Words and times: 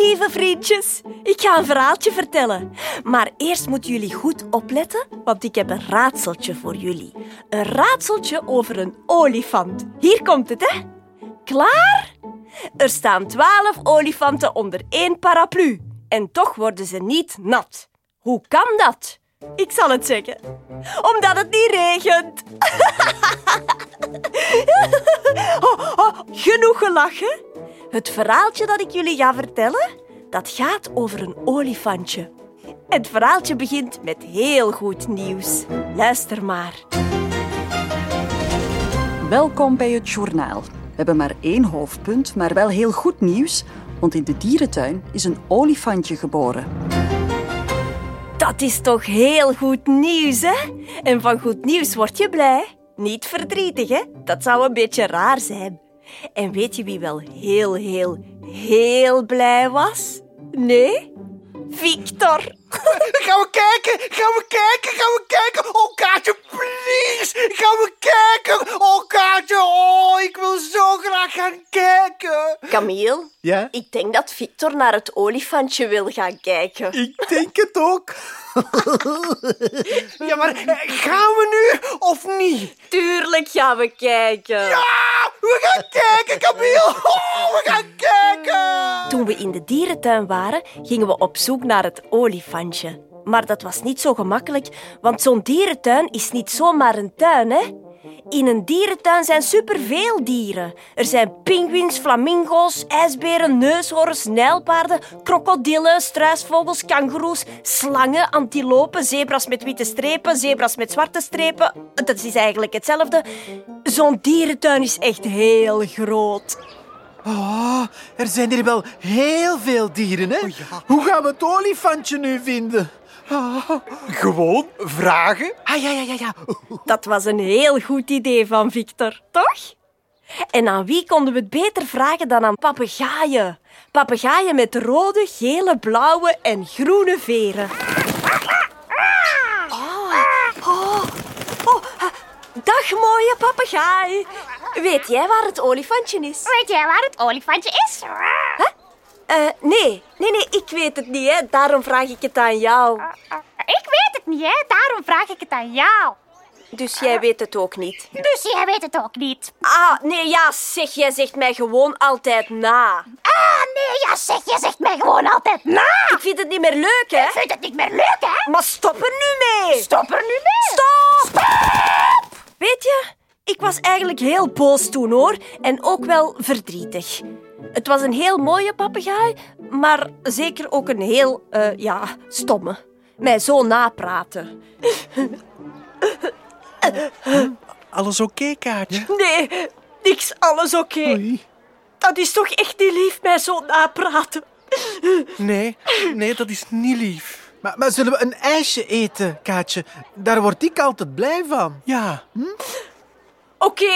lieve 0.00 0.30
vriendjes. 0.30 1.00
Ik 1.22 1.40
ga 1.40 1.58
een 1.58 1.64
verhaaltje 1.64 2.12
vertellen. 2.12 2.72
Maar 3.02 3.30
eerst 3.36 3.66
moeten 3.68 3.92
jullie 3.92 4.14
goed 4.14 4.44
opletten, 4.50 5.06
want 5.24 5.44
ik 5.44 5.54
heb 5.54 5.70
een 5.70 5.88
raadseltje 5.88 6.54
voor 6.54 6.76
jullie. 6.76 7.12
Een 7.48 7.64
raadseltje 7.64 8.42
over 8.46 8.78
een 8.78 8.94
olifant. 9.06 9.86
Hier 9.98 10.22
komt 10.22 10.48
het, 10.48 10.60
hè? 10.70 10.80
Klaar? 11.44 12.14
Er 12.76 12.88
staan 12.88 13.26
twaalf 13.26 13.76
olifanten 13.82 14.54
onder 14.54 14.80
één 14.88 15.18
paraplu. 15.18 15.80
En 16.08 16.32
toch 16.32 16.54
worden 16.54 16.86
ze 16.86 16.98
niet 16.98 17.36
nat. 17.40 17.88
Hoe 18.18 18.40
kan 18.48 18.76
dat? 18.76 19.18
Ik 19.54 19.70
zal 19.70 19.90
het 19.90 20.06
zeggen. 20.06 20.38
Omdat 21.14 21.36
het 21.36 21.50
niet 21.50 21.70
regent. 21.70 22.42
oh, 25.70 25.92
oh, 25.96 26.18
genoeg 26.30 26.78
gelachen. 26.78 27.40
Het 27.90 28.10
verhaaltje 28.10 28.66
dat 28.66 28.80
ik 28.80 28.90
jullie 28.90 29.16
ga 29.16 29.34
vertellen, 29.34 29.90
dat 30.30 30.48
gaat 30.48 30.90
over 30.94 31.22
een 31.22 31.36
olifantje. 31.44 32.30
Het 32.88 33.08
verhaaltje 33.08 33.56
begint 33.56 34.02
met 34.02 34.22
heel 34.24 34.72
goed 34.72 35.08
nieuws. 35.08 35.64
Luister 35.96 36.44
maar. 36.44 36.84
Welkom 39.28 39.76
bij 39.76 39.90
het 39.90 40.08
journaal. 40.08 40.62
We 40.62 40.96
hebben 40.96 41.16
maar 41.16 41.34
één 41.40 41.64
hoofdpunt, 41.64 42.34
maar 42.34 42.54
wel 42.54 42.68
heel 42.68 42.92
goed 42.92 43.20
nieuws, 43.20 43.64
want 44.00 44.14
in 44.14 44.24
de 44.24 44.36
dierentuin 44.36 45.04
is 45.12 45.24
een 45.24 45.36
olifantje 45.48 46.16
geboren. 46.16 46.64
Dat 48.36 48.60
is 48.60 48.80
toch 48.80 49.06
heel 49.06 49.54
goed 49.54 49.86
nieuws, 49.86 50.40
hè? 50.40 50.72
En 51.02 51.20
van 51.20 51.40
goed 51.40 51.64
nieuws 51.64 51.94
word 51.94 52.18
je 52.18 52.28
blij. 52.28 52.66
Niet 52.96 53.26
verdrietig, 53.26 53.88
hè? 53.88 54.02
Dat 54.24 54.42
zou 54.42 54.64
een 54.64 54.74
beetje 54.74 55.06
raar 55.06 55.40
zijn. 55.40 55.89
En 56.32 56.52
weet 56.52 56.76
je 56.76 56.84
wie 56.84 56.98
wel 57.00 57.18
heel, 57.34 57.74
heel, 57.74 58.18
heel 58.52 59.24
blij 59.26 59.70
was? 59.70 60.20
Nee? 60.50 61.12
Victor. 61.70 62.38
Gaan 63.26 63.40
we 63.40 63.48
kijken? 63.50 64.00
Gaan 64.16 64.32
we 64.34 64.44
kijken? 64.48 64.98
Gaan 65.00 65.12
we 65.12 65.24
kijken? 65.26 65.74
Oh, 65.74 65.94
Kaatje, 65.94 66.36
please! 66.50 67.52
Gaan 67.52 67.76
we 67.76 67.92
kijken? 67.98 68.80
Oh, 68.80 69.06
Kaatje, 69.06 69.56
oh, 69.62 70.20
ik 70.20 70.36
wil 70.36 70.58
zo 70.58 70.96
graag 70.96 71.32
gaan 71.32 71.62
kijken. 71.70 72.58
Camille, 72.68 73.28
Ja? 73.40 73.68
ik 73.70 73.92
denk 73.92 74.14
dat 74.14 74.32
Victor 74.32 74.76
naar 74.76 74.92
het 74.92 75.16
olifantje 75.16 75.88
wil 75.88 76.06
gaan 76.06 76.40
kijken. 76.40 76.92
Ik 76.92 77.28
denk 77.28 77.56
het 77.56 77.76
ook. 77.76 78.14
ja, 80.28 80.36
maar 80.36 80.54
eh, 80.54 80.76
gaan 80.86 81.34
we 81.34 81.46
nu 81.50 81.88
of 81.98 82.26
niet? 82.38 82.74
Tuurlijk 82.88 83.48
gaan 83.48 83.76
we 83.76 83.88
kijken. 83.88 84.60
Ja, 84.60 84.84
we 85.40 85.58
gaan 85.62 85.84
kijken, 85.90 86.38
Camille. 86.38 86.94
Oh, 87.02 87.52
we 87.52 87.60
gaan 87.64 87.94
kijken. 87.96 89.08
Toen 89.08 89.24
we 89.24 89.34
in 89.34 89.50
de 89.50 89.64
dierentuin 89.64 90.26
waren, 90.26 90.62
gingen 90.82 91.06
we 91.06 91.18
op 91.18 91.36
zoek 91.36 91.64
naar 91.64 91.82
het 91.82 92.02
olifantje. 92.10 93.08
Maar 93.24 93.46
dat 93.46 93.62
was 93.62 93.82
niet 93.82 94.00
zo 94.00 94.14
gemakkelijk, 94.14 94.66
want 95.00 95.22
zo'n 95.22 95.40
dierentuin 95.42 96.08
is 96.10 96.30
niet 96.30 96.50
zomaar 96.50 96.96
een 96.96 97.14
tuin, 97.14 97.50
hè? 97.50 97.62
In 98.28 98.46
een 98.46 98.64
dierentuin 98.64 99.24
zijn 99.24 99.42
superveel 99.42 100.24
dieren. 100.24 100.74
Er 100.94 101.04
zijn 101.04 101.32
pinguïns, 101.42 101.98
flamingo's, 101.98 102.84
ijsberen, 102.88 103.58
neushoorns, 103.58 104.24
nijlpaarden, 104.24 105.00
krokodillen, 105.22 106.00
struisvogels, 106.00 106.84
kangoeroes, 106.84 107.44
slangen, 107.62 108.30
antilopen, 108.30 109.04
zebras 109.04 109.46
met 109.46 109.62
witte 109.64 109.84
strepen, 109.84 110.36
zebras 110.36 110.76
met 110.76 110.92
zwarte 110.92 111.20
strepen. 111.20 111.72
Dat 111.94 112.24
is 112.24 112.34
eigenlijk 112.34 112.72
hetzelfde. 112.72 113.24
Zo'n 113.82 114.18
dierentuin 114.22 114.82
is 114.82 114.98
echt 114.98 115.24
heel 115.24 115.80
groot. 115.86 116.58
Oh, 117.26 117.82
er 118.16 118.26
zijn 118.26 118.50
hier 118.50 118.64
wel 118.64 118.84
heel 118.98 119.58
veel 119.58 119.92
dieren, 119.92 120.30
hè? 120.30 120.38
Hoe 120.86 121.04
gaan 121.04 121.22
we 121.22 121.28
het 121.28 121.42
olifantje 121.42 122.18
nu 122.18 122.40
vinden? 122.44 122.90
Gewoon 124.10 124.66
vragen. 124.78 125.52
Ah, 125.64 125.82
ja, 125.82 125.90
ja, 125.90 126.02
ja, 126.02 126.14
ja. 126.18 126.34
Dat 126.84 127.04
was 127.04 127.24
een 127.24 127.38
heel 127.38 127.80
goed 127.80 128.10
idee 128.10 128.46
van 128.46 128.70
Victor, 128.70 129.20
toch? 129.30 129.74
En 130.50 130.68
aan 130.68 130.86
wie 130.86 131.06
konden 131.06 131.32
we 131.34 131.38
het 131.38 131.50
beter 131.50 131.86
vragen 131.86 132.28
dan 132.28 132.44
aan 132.44 132.54
papegaaien? 132.54 133.58
Papegaaien 133.90 134.54
met 134.54 134.74
rode, 134.74 135.26
gele, 135.28 135.78
blauwe 135.78 136.36
en 136.42 136.66
groene 136.66 137.18
veren. 137.18 137.70
Oh, 139.70 140.12
oh, 140.66 141.04
oh, 141.64 141.82
Dag 142.64 142.90
mooie 142.90 143.34
papegaai. 143.38 144.26
Weet 144.74 145.08
jij 145.08 145.26
waar 145.28 145.44
het 145.44 145.60
olifantje 145.60 146.20
is? 146.20 146.42
Weet 146.42 146.68
jij 146.68 146.86
waar 146.86 147.02
het 147.10 147.18
olifantje 147.18 147.70
is? 147.88 148.02
Eh, 149.30 149.48
nee, 149.60 150.02
nee, 150.18 150.30
nee, 150.30 150.46
ik 150.50 150.68
weet 150.68 150.96
het 150.96 151.06
niet, 151.06 151.30
hè. 151.30 151.46
Daarom 151.50 151.82
vraag 151.82 152.08
ik 152.08 152.22
het 152.22 152.38
aan 152.38 152.58
jou. 152.58 153.02
Ik 153.56 153.84
weet 153.84 154.10
het 154.12 154.26
niet, 154.26 154.42
hè? 154.42 154.64
Daarom 154.68 155.04
vraag 155.04 155.28
ik 155.28 155.40
het 155.40 155.50
aan 155.50 155.72
jou. 155.72 156.14
Dus 156.70 156.98
jij 156.98 157.20
weet 157.20 157.40
het 157.40 157.56
ook 157.56 157.76
niet. 157.76 158.08
Dus 158.12 158.40
jij 158.52 158.64
weet 158.64 158.82
het 158.82 158.96
ook 158.96 159.16
niet. 159.16 159.52
Ah, 159.60 160.00
nee, 160.02 160.28
ja, 160.28 160.52
zeg, 160.52 160.90
jij 160.94 161.10
zegt 161.10 161.36
mij 161.36 161.54
gewoon 161.54 161.96
altijd 161.96 162.48
na. 162.48 162.96
Ah, 163.22 163.62
nee, 163.74 164.00
ja, 164.06 164.16
zeg, 164.16 164.44
je 164.44 164.56
zegt 164.60 164.78
mij 164.78 164.96
gewoon 164.98 165.30
altijd 165.32 165.64
na. 165.64 166.08
Ik 166.08 166.18
vind 166.20 166.38
het 166.38 166.48
niet 166.48 166.60
meer 166.60 166.74
leuk, 166.74 167.06
hè. 167.08 167.24
Ik 167.24 167.30
vind 167.30 167.50
het 167.50 167.60
niet 167.60 167.74
meer 167.74 167.90
leuk, 167.90 168.16
hè? 168.20 168.50
Maar 168.50 168.62
stop 168.62 168.94
er 168.94 169.12
nu 169.18 169.46
mee! 169.68 169.82
Stop 169.82 170.10
er 170.10 170.22
nu 170.22 170.38
mee. 170.42 170.70
Stop! 170.72 171.42
Weet 172.58 172.82
je, 172.82 173.04
ik 173.44 173.60
was 173.60 173.80
eigenlijk 173.80 174.18
heel 174.18 174.48
boos 174.48 174.88
toen 174.88 175.10
hoor. 175.10 175.36
En 175.60 175.82
ook 175.84 176.04
wel 176.04 176.34
verdrietig. 176.38 177.20
Het 177.72 177.86
was 177.86 178.02
een 178.02 178.12
heel 178.12 178.36
mooie 178.38 178.74
papegaai, 178.74 179.34
maar 179.70 180.10
zeker 180.22 180.70
ook 180.72 180.88
een 180.88 181.00
heel, 181.00 181.42
eh, 181.50 181.76
ja, 181.76 182.02
stomme. 182.28 182.76
Mij 183.16 183.38
zo 183.38 183.62
napraten. 183.62 184.62
Alles 187.90 188.20
oké, 188.20 188.54
Kaatje? 188.58 189.04
Nee, 189.16 189.68
niks 190.02 190.32
alles 190.38 190.74
oké. 190.74 191.38
Dat 191.98 192.18
is 192.18 192.32
toch 192.32 192.48
echt 192.48 192.78
niet 192.78 192.92
lief, 192.92 193.22
mij 193.22 193.38
zo 193.38 193.60
napraten. 193.66 194.42
Nee, 195.36 195.76
nee, 196.14 196.34
dat 196.34 196.48
is 196.50 196.64
niet 196.68 196.96
lief. 196.96 197.52
Maar, 197.60 197.74
maar 197.76 197.90
zullen 197.90 198.12
we 198.12 198.22
een 198.22 198.34
ijsje 198.34 198.86
eten, 198.86 199.38
Kaatje? 199.42 199.84
Daar 200.14 200.42
word 200.42 200.62
ik 200.62 200.78
altijd 200.78 201.14
blij 201.14 201.44
van. 201.48 201.80
Ja. 201.84 202.22
Oké. 203.60 203.92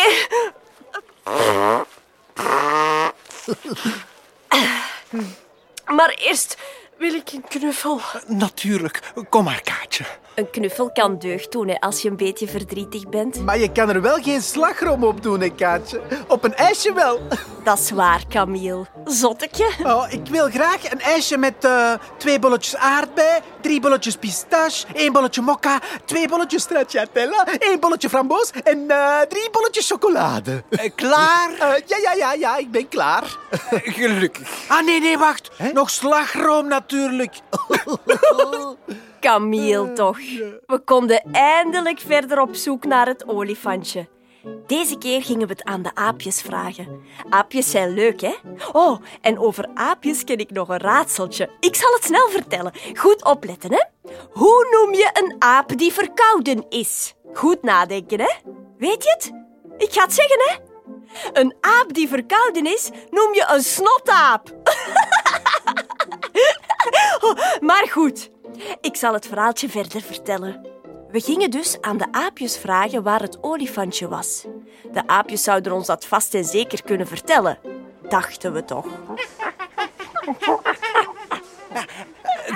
Maar 5.86 6.10
eerst 6.10 6.56
wil 6.98 7.14
ik 7.14 7.32
een 7.32 7.44
knuffel. 7.48 8.00
Natuurlijk. 8.26 9.00
Kom 9.28 9.44
maar, 9.44 9.62
Kaatje. 9.62 10.04
Een 10.34 10.50
knuffel 10.50 10.90
kan 10.92 11.18
deugd 11.18 11.52
doen 11.52 11.68
hè, 11.68 11.80
als 11.80 12.02
je 12.02 12.08
een 12.08 12.16
beetje 12.16 12.48
verdrietig 12.48 13.08
bent. 13.08 13.44
Maar 13.44 13.58
je 13.58 13.72
kan 13.72 13.88
er 13.88 14.02
wel 14.02 14.22
geen 14.22 14.42
slagroom 14.42 15.04
op 15.04 15.22
doen, 15.22 15.40
hè, 15.40 15.48
Kaatje. 15.48 16.00
Op 16.28 16.44
een 16.44 16.54
ijsje 16.54 16.92
wel. 16.92 17.20
Dat 17.64 17.78
is 17.78 17.90
waar, 17.90 18.24
Camille. 18.28 18.86
Zotteke. 19.04 19.70
Oh, 19.82 20.06
ik 20.10 20.26
wil 20.26 20.50
graag 20.50 20.90
een 20.92 21.00
ijsje 21.00 21.36
met 21.36 21.54
eh, 21.64 21.92
twee 22.16 22.38
bolletjes 22.38 22.76
aardbei, 22.76 23.40
drie 23.60 23.80
bolletjes 23.80 24.16
pistache, 24.16 24.86
één 24.92 25.12
bolletje 25.12 25.42
mokka, 25.42 25.80
twee 26.04 26.28
bolletjes 26.28 26.62
stracciatella, 26.62 27.46
één 27.58 27.80
bolletje 27.80 28.08
framboos 28.08 28.50
en 28.50 28.90
eh, 28.90 29.20
drie 29.20 29.50
bolletjes 29.50 29.90
chocolade. 29.90 30.62
klaar? 30.94 31.50
ja, 31.86 31.96
ja, 32.02 32.12
ja, 32.12 32.32
ja, 32.32 32.56
ik 32.56 32.70
ben 32.70 32.88
klaar. 32.88 33.36
Gelukkig. 33.70 34.48
Ah, 34.68 34.84
nee, 34.84 35.00
nee, 35.00 35.18
wacht. 35.18 35.50
Nog 35.72 35.90
slagroom 35.90 36.68
natuurlijk. 36.68 37.34
Camille, 39.24 39.92
toch. 39.92 40.18
We 40.66 40.80
konden 40.84 41.22
eindelijk 41.32 42.00
verder 42.00 42.40
op 42.40 42.54
zoek 42.54 42.84
naar 42.84 43.06
het 43.06 43.28
olifantje. 43.28 44.08
Deze 44.66 44.98
keer 44.98 45.22
gingen 45.22 45.46
we 45.46 45.52
het 45.52 45.64
aan 45.64 45.82
de 45.82 45.94
aapjes 45.94 46.42
vragen. 46.42 47.00
Aapjes 47.28 47.70
zijn 47.70 47.94
leuk, 47.94 48.20
hè? 48.20 48.34
Oh, 48.72 49.00
en 49.20 49.38
over 49.38 49.68
aapjes 49.74 50.24
ken 50.24 50.38
ik 50.38 50.50
nog 50.50 50.68
een 50.68 50.78
raadseltje. 50.78 51.50
Ik 51.60 51.74
zal 51.74 51.92
het 51.92 52.04
snel 52.04 52.28
vertellen. 52.28 52.72
Goed 52.94 53.24
opletten, 53.24 53.72
hè? 53.72 53.82
Hoe 54.30 54.66
noem 54.70 54.94
je 54.94 55.10
een 55.12 55.36
aap 55.38 55.78
die 55.78 55.92
verkouden 55.92 56.66
is? 56.68 57.14
Goed 57.32 57.62
nadenken, 57.62 58.20
hè? 58.20 58.32
Weet 58.78 59.04
je 59.04 59.10
het? 59.10 59.32
Ik 59.78 59.92
ga 59.92 60.02
het 60.02 60.14
zeggen, 60.14 60.38
hè? 60.38 60.54
Een 61.40 61.54
aap 61.60 61.94
die 61.94 62.08
verkouden 62.08 62.66
is, 62.66 62.90
noem 63.10 63.34
je 63.34 63.46
een 63.48 63.62
snotaap. 63.62 64.52
Maar 67.60 67.88
goed, 67.90 68.30
ik 68.80 68.96
zal 68.96 69.12
het 69.12 69.26
verhaaltje 69.26 69.68
verder 69.68 70.00
vertellen. 70.02 70.66
We 71.10 71.20
gingen 71.20 71.50
dus 71.50 71.76
aan 71.80 71.96
de 71.96 72.06
aapjes 72.10 72.58
vragen 72.58 73.02
waar 73.02 73.20
het 73.20 73.38
olifantje 73.40 74.08
was. 74.08 74.44
De 74.92 75.06
aapjes 75.06 75.42
zouden 75.42 75.72
ons 75.72 75.86
dat 75.86 76.06
vast 76.06 76.34
en 76.34 76.44
zeker 76.44 76.82
kunnen 76.82 77.06
vertellen. 77.06 77.58
Dachten 78.08 78.52
we 78.52 78.64
toch. 78.64 78.86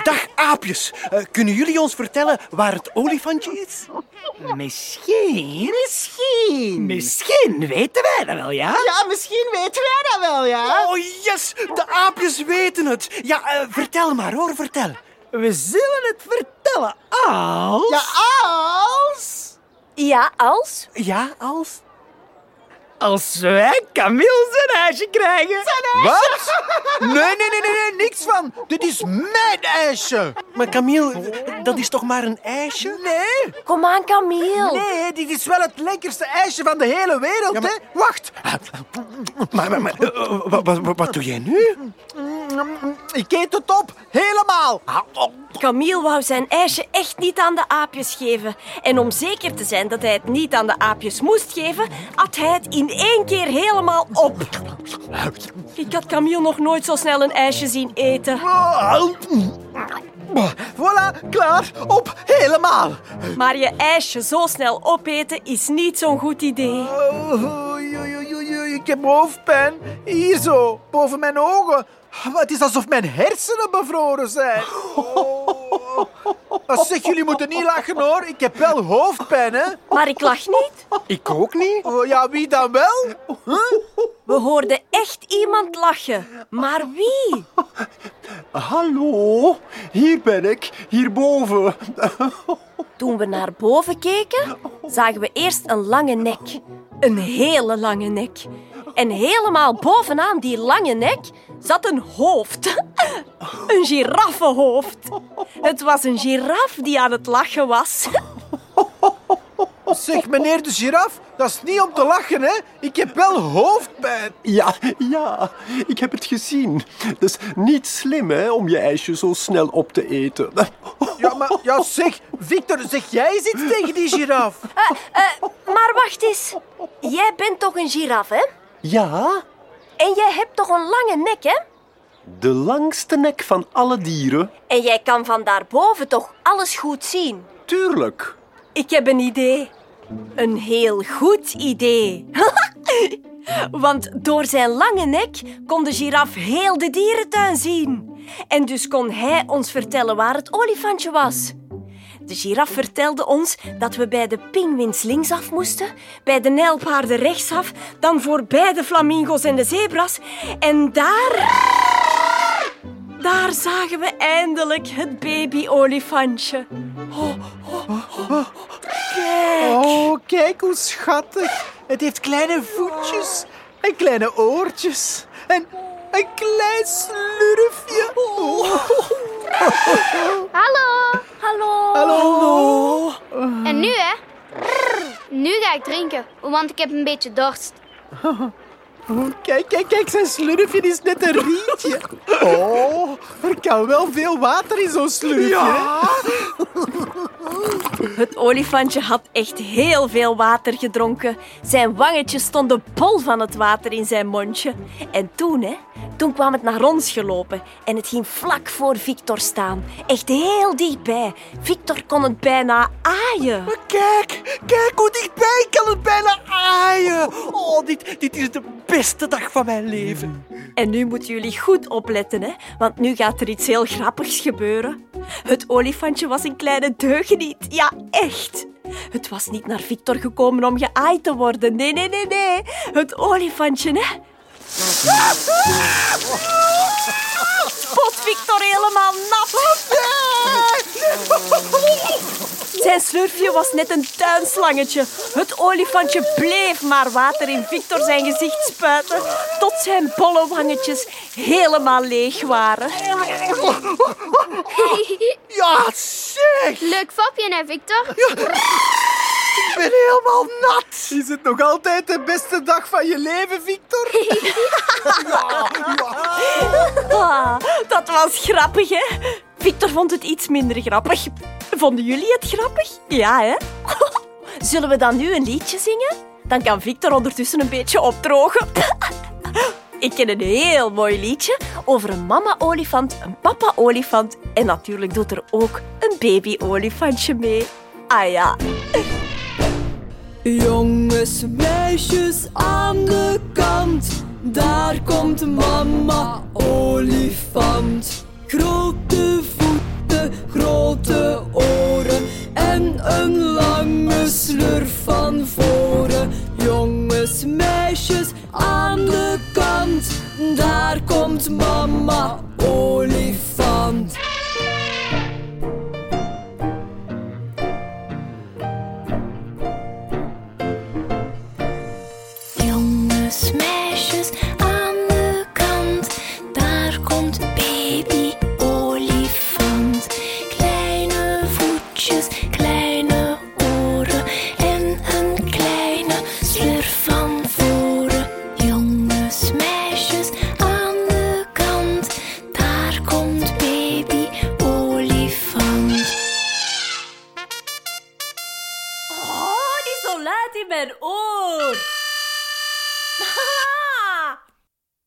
Dag 0.02 0.26
aapjes, 0.34 0.92
Eh, 1.10 1.22
kunnen 1.30 1.54
jullie 1.54 1.80
ons 1.80 1.94
vertellen 1.94 2.38
waar 2.50 2.72
het 2.72 2.90
olifantje 2.94 3.60
is? 3.66 3.86
Misschien. 4.54 5.70
Misschien. 5.82 6.86
Misschien 6.86 7.66
weten 7.66 8.02
wij 8.02 8.24
dat 8.26 8.36
wel, 8.36 8.50
ja? 8.50 8.68
Ja, 8.84 9.04
misschien 9.08 9.48
weten 9.52 9.82
wij 9.82 10.10
dat 10.12 10.20
wel, 10.30 10.46
ja. 10.46 10.86
Oh, 10.86 10.96
yes! 11.24 11.54
De 11.74 11.86
aapjes 11.88 12.44
weten 12.44 12.86
het. 12.86 13.20
Ja, 13.22 13.42
eh, 13.42 13.66
vertel 13.68 14.14
maar 14.14 14.32
hoor, 14.32 14.54
vertel. 14.54 14.90
We 15.30 15.52
zullen 15.52 16.14
het 16.16 16.22
vertellen 16.28 16.94
als... 17.26 17.90
Ja, 17.90 18.02
als... 18.42 19.56
Ja, 19.94 20.30
als? 20.36 20.88
Ja, 20.92 21.28
als... 21.38 21.68
Als 22.98 23.40
wij 23.40 23.84
Camille 23.92 24.48
zijn 24.50 24.78
huisje 24.80 25.08
krijgen. 25.10 25.56
Wat? 26.02 26.54
Nee, 26.98 27.10
nee, 27.12 27.36
nee, 27.36 27.60
nee, 27.60 27.70
nee, 27.72 27.94
niks 27.96 28.22
van. 28.24 28.52
Dit 28.66 28.84
is 28.84 29.02
mijn 29.04 29.60
ijsje. 29.62 30.32
Maar 30.54 30.68
Camille, 30.68 31.32
dat 31.62 31.78
is 31.78 31.88
toch 31.88 32.02
maar 32.02 32.24
een 32.24 32.38
ijsje? 32.42 32.98
Nee, 33.02 33.62
Kom 33.64 33.84
aan, 33.84 34.04
Camille. 34.04 34.72
nee, 34.72 35.12
dit 35.12 35.30
is 35.30 35.46
wel 35.46 35.60
het 35.60 35.72
lekkerste 35.76 36.24
ijsje 36.24 36.62
van 36.62 36.78
de 36.78 36.84
hele 36.84 37.20
wereld, 37.20 37.62
hè. 37.62 37.76
Wacht. 37.92 38.30
Maar, 39.50 39.70
maar, 39.70 39.82
maar 39.82 39.92
eh, 39.98 40.40
wat, 40.44 40.62
wat, 40.64 40.96
wat 40.96 41.12
doe 41.12 41.22
jij 41.24 41.38
nu? 41.38 41.76
Ik 43.12 43.32
eet 43.32 43.52
het 43.52 43.78
op, 43.80 43.92
helemaal. 44.10 44.80
Camille 45.58 46.02
wou 46.02 46.22
zijn 46.22 46.48
ijsje 46.48 46.86
echt 46.90 47.18
niet 47.18 47.38
aan 47.38 47.54
de 47.54 47.68
aapjes 47.68 48.14
geven. 48.14 48.56
En 48.82 48.98
om 48.98 49.10
zeker 49.10 49.54
te 49.54 49.64
zijn 49.64 49.88
dat 49.88 50.02
hij 50.02 50.12
het 50.12 50.28
niet 50.28 50.54
aan 50.54 50.66
de 50.66 50.78
aapjes 50.78 51.20
moest 51.20 51.52
geven, 51.52 51.88
at 52.14 52.36
hij 52.36 52.48
het 52.52 52.74
in 52.74 52.88
één 52.88 53.24
keer 53.24 53.46
helemaal 53.46 54.06
op. 54.12 54.36
Ik 55.74 55.92
had 55.92 56.06
Camille 56.06 56.40
nog 56.40 56.58
nooit 56.58 56.84
zo 56.84 56.96
snel 56.96 57.22
een 57.22 57.32
ijsje 57.32 57.66
zien 57.66 57.90
eten. 57.94 58.40
Voilà, 60.76 61.28
klaar, 61.30 61.70
op, 61.86 62.14
helemaal. 62.24 62.90
Maar 63.36 63.56
je 63.56 63.70
ijsje 63.76 64.22
zo 64.22 64.46
snel 64.46 64.80
opeten 64.82 65.40
is 65.44 65.68
niet 65.68 65.98
zo'n 65.98 66.18
goed 66.18 66.42
idee. 66.42 66.86
Heb 68.88 69.04
hoofdpijn. 69.04 69.74
Hier 70.04 70.38
zo, 70.38 70.80
boven 70.90 71.18
mijn 71.18 71.38
ogen. 71.38 71.86
Maar 72.32 72.40
Het 72.40 72.50
is 72.50 72.60
alsof 72.62 72.88
mijn 72.88 73.10
hersenen 73.10 73.70
bevroren 73.70 74.28
zijn. 74.28 74.62
Oh. 74.94 75.48
Zeg, 76.66 77.02
jullie 77.06 77.24
moeten 77.24 77.48
niet 77.48 77.62
lachen 77.62 78.00
hoor. 78.00 78.24
Ik 78.26 78.40
heb 78.40 78.56
wel 78.56 78.82
hoofdpijn, 78.82 79.54
hè. 79.54 79.64
Maar 79.90 80.08
ik 80.08 80.20
lach 80.20 80.46
niet. 80.46 80.86
Ik 81.06 81.30
ook 81.30 81.54
niet. 81.54 81.84
Oh, 81.84 82.06
ja, 82.06 82.28
wie 82.28 82.48
dan 82.48 82.72
wel? 82.72 83.06
We 84.24 84.34
hoorden 84.34 84.80
echt 84.90 85.24
iemand 85.28 85.74
lachen. 85.74 86.26
Maar 86.50 86.84
wie? 86.94 87.44
Hallo, 88.50 89.56
hier 89.92 90.20
ben 90.20 90.44
ik, 90.50 90.70
hierboven. 90.88 91.74
Toen 92.96 93.16
we 93.16 93.26
naar 93.26 93.52
boven 93.52 93.98
keken, 93.98 94.56
zagen 94.86 95.20
we 95.20 95.30
eerst 95.32 95.70
een 95.70 95.86
lange 95.86 96.14
nek. 96.14 96.60
Een 97.00 97.18
hele 97.18 97.78
lange 97.78 98.08
nek. 98.08 98.38
En 98.98 99.10
helemaal 99.10 99.74
bovenaan 99.74 100.40
die 100.40 100.58
lange 100.58 100.94
nek 100.94 101.18
zat 101.62 101.90
een 101.90 102.02
hoofd. 102.16 102.66
Een 103.66 103.84
giraffenhoofd. 103.84 104.98
Het 105.60 105.80
was 105.80 106.04
een 106.04 106.18
giraf 106.18 106.78
die 106.82 107.00
aan 107.00 107.12
het 107.12 107.26
lachen 107.26 107.68
was. 107.68 108.08
Zeg, 109.86 110.28
meneer 110.28 110.62
de 110.62 110.70
giraf, 110.70 111.20
dat 111.36 111.48
is 111.48 111.62
niet 111.62 111.80
om 111.80 111.94
te 111.94 112.04
lachen, 112.04 112.42
hè. 112.42 112.58
Ik 112.80 112.96
heb 112.96 113.14
wel 113.14 113.38
hoofdpijn. 113.38 114.32
Ja, 114.42 114.74
ja, 114.98 115.50
ik 115.86 115.98
heb 115.98 116.12
het 116.12 116.24
gezien. 116.24 116.82
Dat 117.18 117.30
is 117.30 117.36
niet 117.54 117.86
slim 117.86 118.30
hè, 118.30 118.50
om 118.50 118.68
je 118.68 118.78
ijsje 118.78 119.16
zo 119.16 119.32
snel 119.32 119.66
op 119.66 119.92
te 119.92 120.08
eten. 120.08 120.50
Ja, 121.18 121.34
maar 121.34 121.52
ja, 121.62 121.82
zeg, 121.82 122.18
Victor, 122.38 122.78
zeg 122.88 123.10
jij 123.10 123.32
eens 123.32 123.46
iets 123.46 123.68
tegen 123.68 123.94
die 123.94 124.08
giraf? 124.08 124.56
Eh, 124.74 124.90
eh, 125.12 125.48
maar 125.66 125.90
wacht 125.94 126.22
eens. 126.22 126.54
Jij 127.00 127.32
bent 127.36 127.60
toch 127.60 127.76
een 127.76 127.88
giraf, 127.88 128.28
hè? 128.28 128.46
Ja, 128.80 129.42
En 129.96 130.12
jij 130.14 130.32
hebt 130.32 130.56
toch 130.56 130.68
een 130.68 130.88
lange 130.88 131.22
nek, 131.22 131.42
hè? 131.42 131.58
de 132.38 132.48
langste 132.48 133.16
nek 133.16 133.42
van 133.42 133.66
alle 133.72 133.98
dieren. 133.98 134.50
En 134.66 134.80
jij 134.80 134.98
kan 135.04 135.24
van 135.24 135.44
daarboven 135.44 136.08
toch 136.08 136.34
alles 136.42 136.76
goed 136.76 137.04
zien? 137.04 137.44
Tuurlijk. 137.64 138.36
Ik 138.72 138.90
heb 138.90 139.06
een 139.06 139.18
idee. 139.18 139.70
Een 140.34 140.56
heel 140.56 141.02
goed 141.02 141.52
idee. 141.52 142.30
Want 143.70 144.10
door 144.24 144.44
zijn 144.44 144.70
lange 144.70 145.06
nek 145.06 145.40
kon 145.66 145.84
de 145.84 145.92
giraf 145.92 146.34
heel 146.34 146.78
de 146.78 146.90
dierentuin 146.90 147.56
zien. 147.56 148.16
En 148.48 148.64
dus 148.64 148.88
kon 148.88 149.10
hij 149.10 149.44
ons 149.46 149.70
vertellen 149.70 150.16
waar 150.16 150.34
het 150.34 150.52
olifantje 150.52 151.10
was. 151.10 151.52
De 152.28 152.34
giraf 152.34 152.68
vertelde 152.68 153.26
ons 153.26 153.56
dat 153.78 153.96
we 153.96 154.08
bij 154.08 154.26
de 154.26 154.38
pinguïns 154.38 155.02
linksaf 155.02 155.50
moesten, 155.50 155.86
bij 156.24 156.40
de 156.40 156.50
nijlpaarden 156.50 157.16
rechtsaf, 157.16 157.72
dan 158.00 158.22
voorbij 158.22 158.72
de 158.72 158.84
flamingo's 158.84 159.44
en 159.44 159.56
de 159.56 159.64
zebras. 159.64 160.18
En 160.58 160.92
daar... 160.92 161.66
Daar 163.20 163.52
zagen 163.52 164.00
we 164.00 164.12
eindelijk 164.18 164.88
het 164.88 165.18
baby-olifantje. 165.18 166.66
Kijk. 169.14 169.84
Oh, 169.84 170.18
kijk 170.26 170.60
hoe 170.60 170.76
schattig. 170.76 171.64
Het 171.86 172.00
heeft 172.00 172.20
kleine 172.20 172.62
voetjes 172.62 173.44
en 173.80 173.96
kleine 173.96 174.36
oortjes 174.36 175.24
en 175.46 175.66
een 176.10 176.26
klein 176.34 176.86
slurfje. 176.86 178.10
Hallo. 180.52 181.17
Hallo. 181.40 181.92
Hallo. 181.92 183.12
En 183.64 183.80
nu, 183.80 183.88
hè? 183.88 184.14
Brrr, 184.58 185.18
nu 185.28 185.50
ga 185.50 185.74
ik 185.74 185.84
drinken, 185.84 186.24
want 186.40 186.70
ik 186.70 186.78
heb 186.78 186.90
een 186.90 187.04
beetje 187.04 187.32
dorst. 187.32 187.72
Oh, 189.10 189.30
kijk, 189.42 189.68
kijk, 189.68 189.88
kijk, 189.88 190.08
zijn 190.08 190.26
slurfje 190.26 190.80
is 190.80 191.02
net 191.02 191.22
een 191.22 191.32
rietje. 191.32 192.00
Oh, 192.42 193.10
er 193.40 193.60
kan 193.60 193.86
wel 193.86 194.08
veel 194.12 194.38
water 194.38 194.82
in 194.82 194.90
zo'n 194.90 195.08
slurfje. 195.08 195.58
Het 198.16 198.36
olifantje 198.36 199.00
had 199.00 199.22
echt 199.32 199.58
heel 199.58 200.08
veel 200.08 200.36
water 200.36 200.72
gedronken. 200.72 201.36
Zijn 201.62 201.96
wangetjes 201.96 202.44
stonden 202.44 202.84
bol 202.94 203.18
van 203.18 203.40
het 203.40 203.56
water 203.56 203.92
in 203.92 204.04
zijn 204.04 204.26
mondje. 204.26 204.74
En 205.10 205.30
toen, 205.34 205.62
hè, 205.62 205.76
toen 206.18 206.32
kwam 206.32 206.52
het 206.52 206.62
naar 206.62 206.82
ons 206.82 207.10
gelopen 207.10 207.62
en 207.84 207.96
het 207.96 208.08
ging 208.08 208.26
vlak 208.26 208.68
voor 208.68 208.96
Victor 208.96 209.38
staan. 209.38 209.84
Echt 210.06 210.28
heel 210.28 210.76
dichtbij. 210.76 211.32
Victor 211.60 212.02
kon 212.06 212.22
het 212.22 212.40
bijna 212.40 212.90
aaien. 213.02 213.64
Kijk, 213.86 214.58
kijk 214.66 214.92
hoe 214.94 215.10
dichtbij 215.10 215.66
ik 215.66 215.78
kan 215.78 215.92
het 215.92 216.02
bijna 216.02 216.38
aaien. 216.48 217.28
Oh, 217.52 217.86
dit, 217.86 218.20
dit 218.20 218.36
is 218.36 218.50
de 218.50 218.62
beste 218.86 219.28
dag 219.28 219.52
van 219.52 219.64
mijn 219.64 219.88
leven. 219.88 220.46
En 220.74 220.90
nu 220.90 221.06
moeten 221.06 221.28
jullie 221.28 221.58
goed 221.58 221.88
opletten, 221.88 222.42
hè? 222.42 222.52
want 222.78 222.98
nu 222.98 223.14
gaat 223.14 223.40
er 223.40 223.48
iets 223.48 223.66
heel 223.66 223.84
grappigs 223.84 224.40
gebeuren. 224.40 225.06
Het 225.42 225.64
olifantje 225.66 226.26
was 226.26 226.44
een 226.44 226.56
kleine 226.56 226.94
deugeniet. 226.96 227.66
Ja, 227.68 227.92
echt. 228.10 228.66
Het 229.10 229.28
was 229.28 229.46
niet 229.46 229.66
naar 229.66 229.80
Victor 229.80 230.16
gekomen 230.16 230.64
om 230.64 230.78
geaaid 230.78 231.22
te 231.22 231.34
worden. 231.34 231.76
Nee, 231.76 231.92
nee, 231.92 232.08
nee, 232.08 232.26
nee. 232.26 232.62
Het 232.92 233.18
olifantje, 233.18 233.92
hè? 233.92 234.16
Spot 237.78 238.14
Victor 238.14 238.60
helemaal 238.60 239.12
nat. 239.12 239.50
Zijn 242.82 243.00
slurfje 243.00 243.52
was 243.52 243.72
net 243.72 243.90
een 243.90 244.06
tuinslangetje. 244.16 245.04
Het 245.34 245.58
olifantje 245.58 246.32
bleef 246.36 246.82
maar 246.82 247.10
water 247.10 247.48
in 247.48 247.64
Victor 247.68 248.00
zijn 248.04 248.24
gezicht 248.24 248.66
spuiten, 248.66 249.22
tot 249.58 249.72
zijn 249.82 250.12
bolle 250.16 250.46
wangetjes 250.48 251.06
helemaal 251.34 252.02
leeg 252.02 252.40
waren. 252.40 252.90
Ja, 255.48 255.84
zeg, 255.94 256.80
Leuk 256.80 257.12
fapje, 257.12 257.54
hè, 257.54 257.62
Victor? 257.66 258.06
Ik 259.68 259.74
ben 259.76 259.90
helemaal 259.90 260.46
nat. 260.60 260.84
Is 261.10 261.28
het 261.28 261.42
nog 261.42 261.60
altijd 261.60 262.06
de 262.06 262.20
beste 262.26 262.62
dag 262.62 262.88
van 262.88 263.06
je 263.06 263.18
leven, 263.18 263.62
Victor? 263.62 264.08
Ah, 267.10 267.56
dat 267.88 268.08
was 268.08 268.38
grappig, 268.38 268.88
hè? 268.88 269.04
Victor 269.58 269.88
vond 269.88 270.10
het 270.10 270.24
iets 270.24 270.48
minder 270.48 270.80
grappig. 270.82 271.26
Vonden 271.76 272.04
jullie 272.04 272.32
het 272.38 272.50
grappig? 272.50 272.90
Ja, 273.08 273.40
hè? 273.40 273.56
Zullen 274.70 274.88
we 274.88 274.96
dan 274.96 275.16
nu 275.16 275.34
een 275.34 275.42
liedje 275.44 275.78
zingen? 275.78 276.16
Dan 276.44 276.62
kan 276.62 276.80
Victor 276.80 277.12
ondertussen 277.12 277.60
een 277.60 277.68
beetje 277.68 278.00
opdrogen. 278.00 278.68
Ik 280.00 280.10
ken 280.14 280.28
een 280.28 280.40
heel 280.40 280.90
mooi 280.90 281.20
liedje 281.20 281.58
over 281.84 282.10
een 282.10 282.26
mama-olifant, 282.26 283.16
een 283.24 283.36
papa-olifant 283.40 284.36
en 284.54 284.66
natuurlijk 284.66 285.14
doet 285.14 285.30
er 285.30 285.42
ook 285.50 285.80
een 285.98 286.16
baby-olifantje 286.18 287.34
mee. 287.34 287.66
Ah 288.08 288.30
ja. 288.30 288.56
Jongens, 290.56 291.44
meisjes 291.56 292.46
aan 292.52 293.04
de 293.04 293.40
kant, 293.52 294.24
daar 294.42 295.02
komt 295.04 295.46
mama 295.46 296.42
olifant. 296.52 298.24
Grote 298.46 299.40
voeten, 299.56 300.32
grote 300.50 301.40
oren 301.52 302.22
en 302.54 302.94
een 303.20 303.38
lange 303.38 304.12
geslurf 304.12 305.02
van 305.04 305.46
voren. 305.46 306.30
Jongens, 306.56 307.44
meisjes 307.44 308.28
aan 308.50 309.04
de 309.04 309.36
kant. 309.52 310.06
Daar 310.56 311.00
komt 311.06 311.50
mama 311.50 312.40
olifant. 312.56 313.27